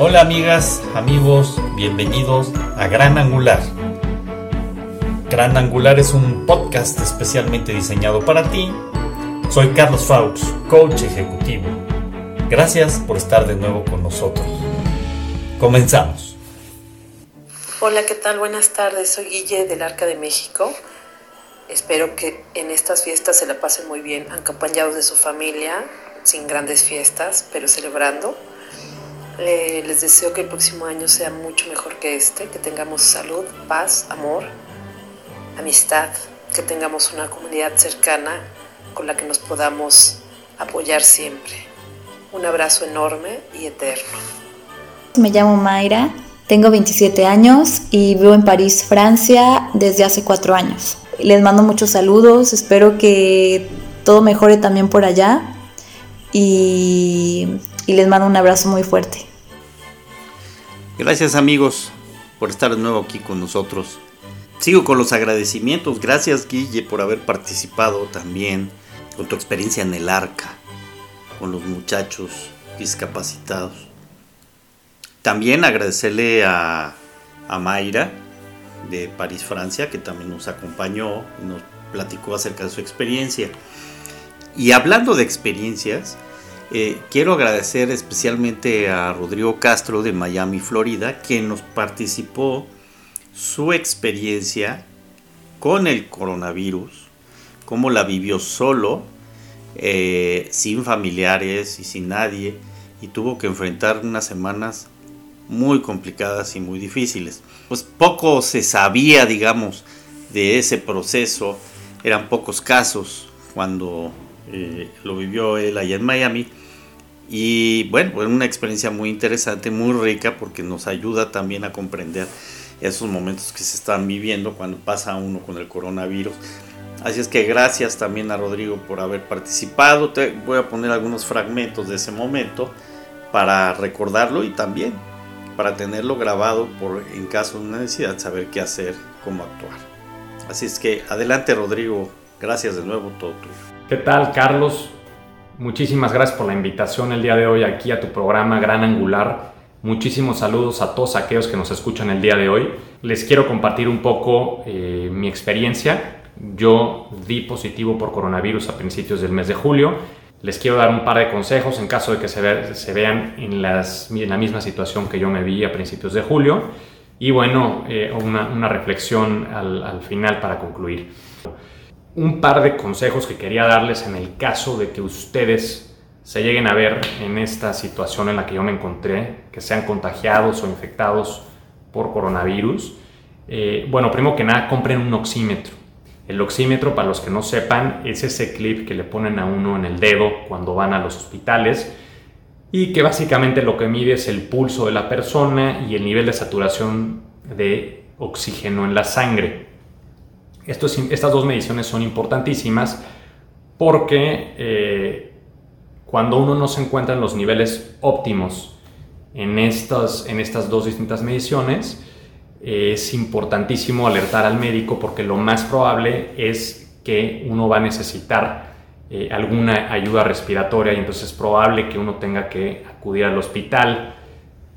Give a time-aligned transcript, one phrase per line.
[0.00, 3.60] Hola amigas, amigos, bienvenidos a Gran Angular.
[5.28, 8.72] Gran Angular es un podcast especialmente diseñado para ti.
[9.50, 10.40] Soy Carlos Faux,
[10.70, 11.64] coach ejecutivo.
[12.48, 14.46] Gracias por estar de nuevo con nosotros.
[15.58, 16.36] Comenzamos.
[17.80, 18.38] Hola, ¿qué tal?
[18.38, 19.12] Buenas tardes.
[19.12, 20.72] Soy Guille del Arca de México.
[21.68, 25.84] Espero que en estas fiestas se la pasen muy bien, acompañados de su familia,
[26.22, 28.36] sin grandes fiestas, pero celebrando.
[29.38, 33.44] Eh, les deseo que el próximo año sea mucho mejor que este, que tengamos salud,
[33.68, 34.42] paz, amor,
[35.56, 36.08] amistad,
[36.52, 38.40] que tengamos una comunidad cercana
[38.94, 40.18] con la que nos podamos
[40.58, 41.54] apoyar siempre.
[42.32, 44.18] Un abrazo enorme y eterno.
[45.16, 46.10] Me llamo Mayra,
[46.48, 50.98] tengo 27 años y vivo en París, Francia, desde hace cuatro años.
[51.20, 53.68] Les mando muchos saludos, espero que
[54.04, 55.42] todo mejore también por allá
[56.32, 57.46] y,
[57.86, 59.27] y les mando un abrazo muy fuerte.
[60.98, 61.92] Gracias amigos
[62.40, 64.00] por estar de nuevo aquí con nosotros.
[64.58, 66.00] Sigo con los agradecimientos.
[66.00, 68.68] Gracias Guille por haber participado también
[69.16, 70.54] con tu experiencia en el arca,
[71.38, 72.32] con los muchachos
[72.80, 73.74] discapacitados.
[75.22, 76.96] También agradecerle a,
[77.46, 78.10] a Mayra
[78.90, 81.62] de París, Francia, que también nos acompañó y nos
[81.92, 83.50] platicó acerca de su experiencia.
[84.56, 86.18] Y hablando de experiencias,
[86.70, 92.66] eh, quiero agradecer especialmente a Rodrigo Castro de Miami, Florida, quien nos participó
[93.34, 94.84] su experiencia
[95.60, 97.08] con el coronavirus,
[97.64, 99.02] cómo la vivió solo,
[99.76, 102.58] eh, sin familiares y sin nadie,
[103.00, 104.88] y tuvo que enfrentar unas semanas
[105.48, 107.42] muy complicadas y muy difíciles.
[107.68, 109.84] Pues poco se sabía, digamos,
[110.32, 111.58] de ese proceso,
[112.04, 114.12] eran pocos casos cuando
[114.52, 116.46] eh, lo vivió él allá en Miami
[117.28, 122.26] y bueno, fue una experiencia muy interesante, muy rica, porque nos ayuda también a comprender
[122.80, 126.32] esos momentos que se están viviendo cuando pasa uno con el coronavirus.
[127.04, 130.12] Así es que gracias también a Rodrigo por haber participado.
[130.12, 132.72] Te voy a poner algunos fragmentos de ese momento
[133.30, 134.94] para recordarlo y también
[135.56, 139.78] para tenerlo grabado por en caso de una necesidad, saber qué hacer, cómo actuar.
[140.48, 143.77] Así es que adelante Rodrigo, gracias de nuevo, todo tuyo.
[143.88, 144.90] ¿Qué tal Carlos?
[145.56, 149.54] Muchísimas gracias por la invitación el día de hoy aquí a tu programa Gran Angular.
[149.82, 152.68] Muchísimos saludos a todos aquellos que nos escuchan el día de hoy.
[153.00, 156.20] Les quiero compartir un poco eh, mi experiencia.
[156.54, 159.94] Yo di positivo por coronavirus a principios del mes de julio.
[160.42, 162.42] Les quiero dar un par de consejos en caso de que se,
[162.92, 166.60] vean en, la misma situación que yo me vi a principios de julio.
[167.18, 171.08] Y bueno, eh, una, reflexión al final para concluir
[172.18, 176.66] un par de consejos que quería darles en el caso de que ustedes se lleguen
[176.66, 180.66] a ver en esta situación en la que yo me encontré, que sean contagiados o
[180.66, 181.44] infectados
[181.92, 182.96] por coronavirus.
[183.46, 185.74] Eh, bueno, primero que nada, compren un oxímetro.
[186.26, 189.76] El oxímetro, para los que no sepan, es ese clip que le ponen a uno
[189.76, 191.96] en el dedo cuando van a los hospitales
[192.72, 196.26] y que básicamente lo que mide es el pulso de la persona y el nivel
[196.26, 197.22] de saturación
[197.56, 199.67] de oxígeno en la sangre
[200.68, 203.02] estas dos mediciones son importantísimas
[203.78, 205.32] porque eh,
[206.04, 208.78] cuando uno no se encuentra en los niveles óptimos
[209.34, 212.04] en estas, en estas dos distintas mediciones,
[212.60, 218.74] es importantísimo alertar al médico porque lo más probable es que uno va a necesitar
[219.10, 224.14] eh, alguna ayuda respiratoria y entonces es probable que uno tenga que acudir al hospital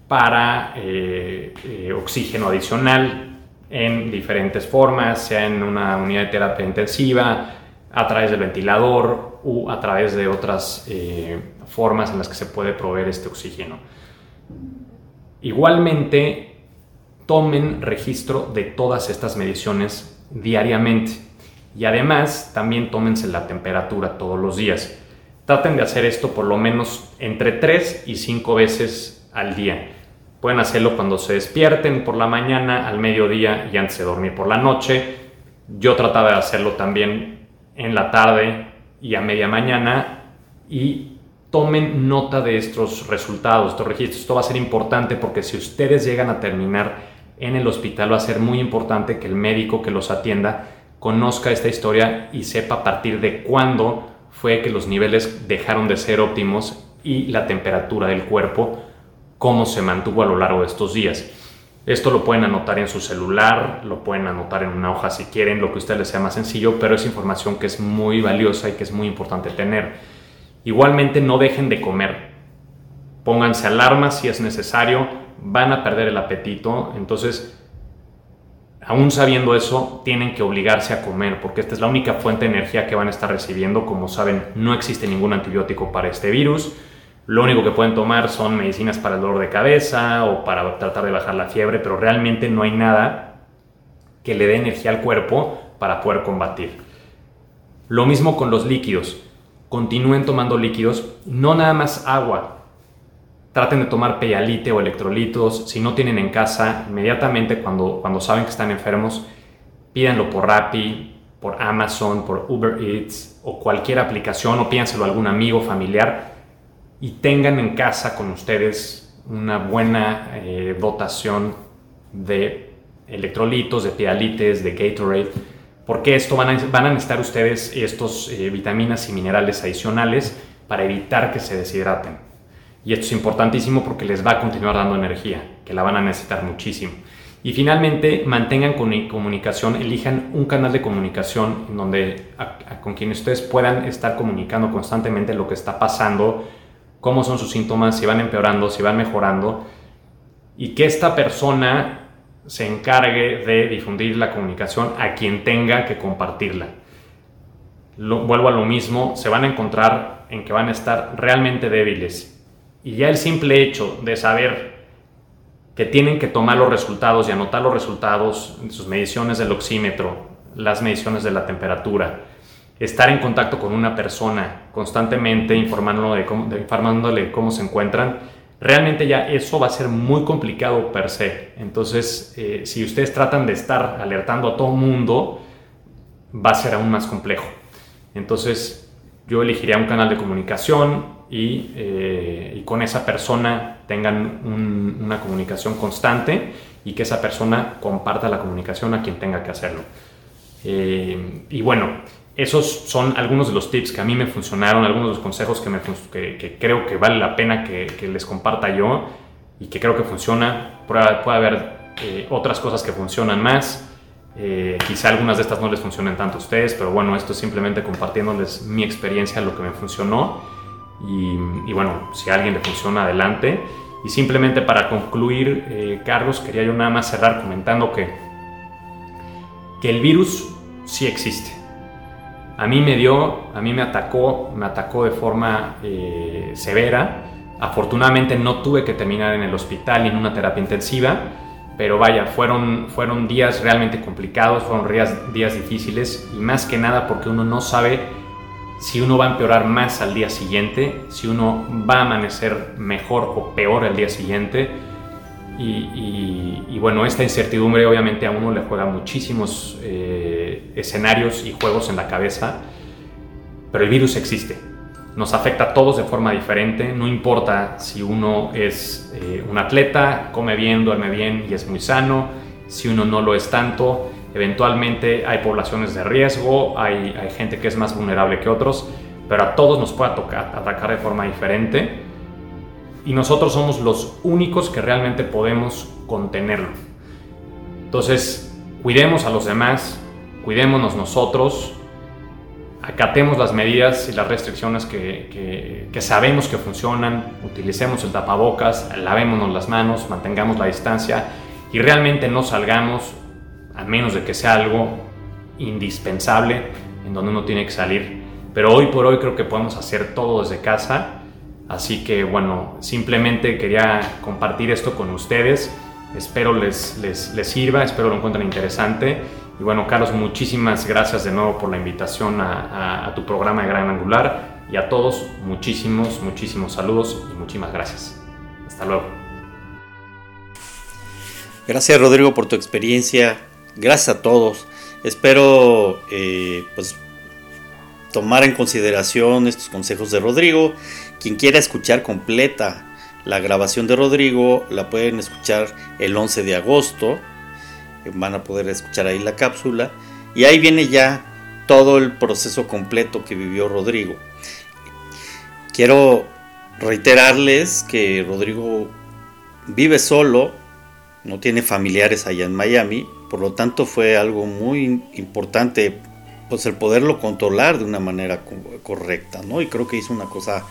[0.08, 3.31] para eh, oxígeno adicional,
[3.72, 7.56] en diferentes formas, sea en una unidad de terapia intensiva,
[7.94, 12.46] a través del ventilador u a través de otras eh, formas en las que se
[12.46, 13.80] puede proveer este oxígeno.
[15.42, 16.56] Igualmente,
[17.26, 21.14] tomen registro de todas estas mediciones diariamente
[21.76, 24.98] y además también tómense la temperatura todos los días.
[25.46, 30.01] Traten de hacer esto por lo menos entre 3 y 5 veces al día
[30.42, 34.48] Pueden hacerlo cuando se despierten por la mañana, al mediodía y antes de dormir por
[34.48, 35.18] la noche.
[35.68, 38.66] Yo trataba de hacerlo también en la tarde
[39.00, 40.24] y a media mañana
[40.68, 41.20] y
[41.52, 44.22] tomen nota de estos resultados, estos registros.
[44.22, 48.18] Esto va a ser importante porque si ustedes llegan a terminar en el hospital va
[48.18, 52.76] a ser muy importante que el médico que los atienda conozca esta historia y sepa
[52.76, 58.08] a partir de cuándo fue que los niveles dejaron de ser óptimos y la temperatura
[58.08, 58.91] del cuerpo
[59.42, 61.28] cómo se mantuvo a lo largo de estos días.
[61.88, 65.60] Esto lo pueden anotar en su celular, lo pueden anotar en una hoja si quieren,
[65.60, 68.70] lo que a ustedes les sea más sencillo, pero es información que es muy valiosa
[68.70, 69.94] y que es muy importante tener.
[70.64, 72.34] Igualmente no dejen de comer.
[73.24, 75.08] pónganse alarmas si es necesario,
[75.42, 77.60] van a perder el apetito, entonces
[78.86, 82.52] aún sabiendo eso, tienen que obligarse a comer, porque esta es la única fuente de
[82.52, 83.88] energía que van a estar recibiendo.
[83.88, 86.76] Como saben, no existe ningún antibiótico para este virus.
[87.28, 91.06] Lo único que pueden tomar son medicinas para el dolor de cabeza o para tratar
[91.06, 93.46] de bajar la fiebre, pero realmente no hay nada
[94.24, 96.78] que le dé energía al cuerpo para poder combatir.
[97.88, 99.22] Lo mismo con los líquidos.
[99.70, 102.62] Continúen tomando líquidos, no nada más agua,
[103.54, 105.70] Traten de tomar peyalite o electrolitos.
[105.70, 109.26] Si no tienen en casa, inmediatamente cuando, cuando saben que están enfermos,
[109.92, 115.28] pídanlo por Rappi, por Amazon, por Uber Eats o cualquier aplicación o pídanselo a algún
[115.28, 116.31] amigo, familiar
[117.02, 121.56] y tengan en casa con ustedes una buena eh, dotación
[122.14, 122.74] de
[123.08, 125.32] electrolitos, de peyalites, de Gatorade,
[125.86, 130.38] porque esto van a, van a necesitar ustedes estos eh, vitaminas y minerales adicionales
[130.68, 132.18] para evitar que se deshidraten.
[132.86, 136.02] Y esto es importantísimo porque les va a continuar dando energía, que la van a
[136.02, 136.94] necesitar muchísimo.
[137.44, 142.28] Y finalmente, mantengan comunicación, elijan un canal de comunicación donde
[142.82, 146.48] con quien ustedes puedan estar comunicando constantemente lo que está pasando,
[147.02, 149.66] cómo son sus síntomas, si van empeorando, si van mejorando,
[150.56, 152.08] y que esta persona
[152.46, 156.68] se encargue de difundir la comunicación a quien tenga que compartirla.
[157.98, 162.42] vuelvo a lo mismo, se van a encontrar en que van a estar realmente débiles
[162.84, 164.72] y ya el simple hecho de saber
[165.76, 170.82] que tienen que tomar los resultados y anotar los resultados sus mediciones del oxímetro, las
[170.82, 172.22] mediciones de la temperatura,
[172.84, 178.20] estar en contacto con una persona constantemente informándole de cómo, informándole cómo se encuentran,
[178.60, 181.54] realmente ya eso va a ser muy complicado per se.
[181.58, 185.42] Entonces, eh, si ustedes tratan de estar alertando a todo mundo,
[186.34, 187.46] va a ser aún más complejo.
[188.16, 188.92] Entonces,
[189.28, 196.52] yo elegiría un canal de comunicación, eh, y, con esa persona tengan una comunicación constante
[196.84, 199.82] y que esa persona comparta la comunicación a quien tenga que hacerlo.
[200.66, 202.02] Eh, y bueno,
[202.36, 205.60] esos son algunos de los tips que a mí me funcionaron, algunos de los consejos
[205.60, 205.80] que, me,
[206.12, 209.06] que, creo que vale la pena que, les comparta yo
[209.60, 210.82] y que creo que funciona.
[210.88, 213.88] Puede, haber eh, otras cosas que funcionan más.
[214.88, 217.84] quizá algunas de estas no les funcionen tanto a ustedes, pero bueno, esto es simplemente
[217.84, 220.62] compartiéndoles mi experiencia, lo que me funcionó
[221.08, 223.60] y, bueno, si a alguien le funciona, adelante.
[224.04, 228.10] Y simplemente para concluir, eh, Carlos, quería yo nada más cerrar comentando que,
[229.82, 230.50] que el virus
[230.86, 231.61] sí existe.
[232.58, 237.24] A mí me dio, a mí me atacó, me atacó de forma eh, severa.
[237.60, 241.20] Afortunadamente no tuve que terminar en el hospital ni en una terapia intensiva,
[241.78, 244.88] pero vaya, fueron, fueron días realmente complicados, fueron
[245.34, 248.00] días, difíciles y más que nada porque uno no sabe
[248.80, 253.34] si uno va a empeorar más al día siguiente, si uno va a amanecer mejor
[253.36, 254.70] o peor al día siguiente.
[255.60, 260.31] Y, bueno, esta incertidumbre obviamente a uno le juega muchísimos eh,
[260.76, 262.62] escenarios y juegos en la cabeza,
[263.72, 264.58] pero el virus existe.
[265.16, 270.30] Nos afecta a todos de forma diferente, no importa si uno es eh, un atleta,
[270.32, 272.30] come bien, duerme bien y es muy sano,
[272.68, 277.76] si uno no lo es tanto, Eventualmente hay poblaciones de riesgo, hay, gente que es
[277.76, 278.88] más vulnerable que otros,
[279.28, 282.00] pero a todos nos puede tocar, atacar de forma diferente
[283.06, 286.70] y nosotros somos los únicos que realmente podemos contenerlo.
[287.84, 290.01] Entonces, cuidemos a los demás,
[290.44, 291.74] cuidémonos nosotros,
[292.82, 299.54] acatemos las medidas y las restricciones que, que, sabemos que funcionan, utilicemos el tapabocas, lavémonos
[299.54, 301.28] las manos, mantengamos la distancia
[301.72, 303.14] y realmente no salgamos
[303.76, 304.98] a menos de que sea algo
[305.60, 306.64] indispensable
[307.06, 308.22] en donde uno tiene que salir.
[308.54, 311.22] Pero hoy por hoy creo que podemos hacer todo desde casa.
[311.70, 315.74] Así que bueno, simplemente quería compartir esto con ustedes.
[316.18, 319.22] Espero les, les, les sirva, espero lo encuentren interesante.
[319.62, 323.90] Y bueno, Carlos, muchísimas gracias de nuevo por la invitación a, tu programa de Gran
[323.92, 324.64] Angular.
[324.72, 328.20] Y a todos, muchísimos, muchísimos saludos y muchísimas gracias.
[328.66, 329.04] Hasta luego.
[331.68, 333.38] Gracias Rodrigo por tu experiencia
[333.76, 334.66] Gracias a todos.
[335.04, 336.96] Espero eh, pues,
[338.12, 340.74] tomar en consideración estos consejos de Rodrigo.
[341.20, 342.88] Quien quiera escuchar completa
[343.26, 347.20] la grabación de Rodrigo, la pueden escuchar el 11 de agosto.
[348.14, 349.92] Van a poder escuchar ahí la cápsula.
[350.34, 351.26] Y ahí viene ya
[351.68, 354.16] todo el proceso completo que vivió Rodrigo.
[355.74, 356.26] Quiero
[356.80, 358.90] reiterarles que Rodrigo
[359.68, 360.52] vive solo,
[361.24, 366.00] no tiene familiares allá en Miami, por lo tanto fue algo muy importante
[366.50, 368.44] pues el poderlo controlar de una manera
[368.84, 369.62] correcta, ¿no?
[369.62, 370.66] Y creo que hizo una cosa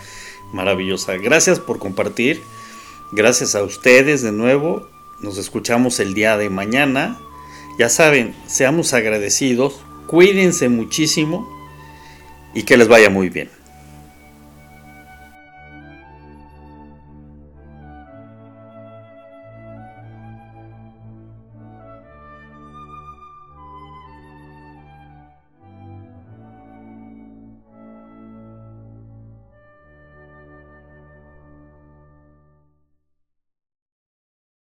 [0.53, 1.17] maravillosa.
[1.17, 2.43] Gracias por compartir.
[3.13, 4.87] Gracias a ustedes de nuevo.
[5.23, 7.19] Nos escuchamos el día de mañana.
[7.79, 11.47] Ya saben, seamos agradecidos, cuídense muchísimo
[12.55, 13.51] y que les vaya muy bien.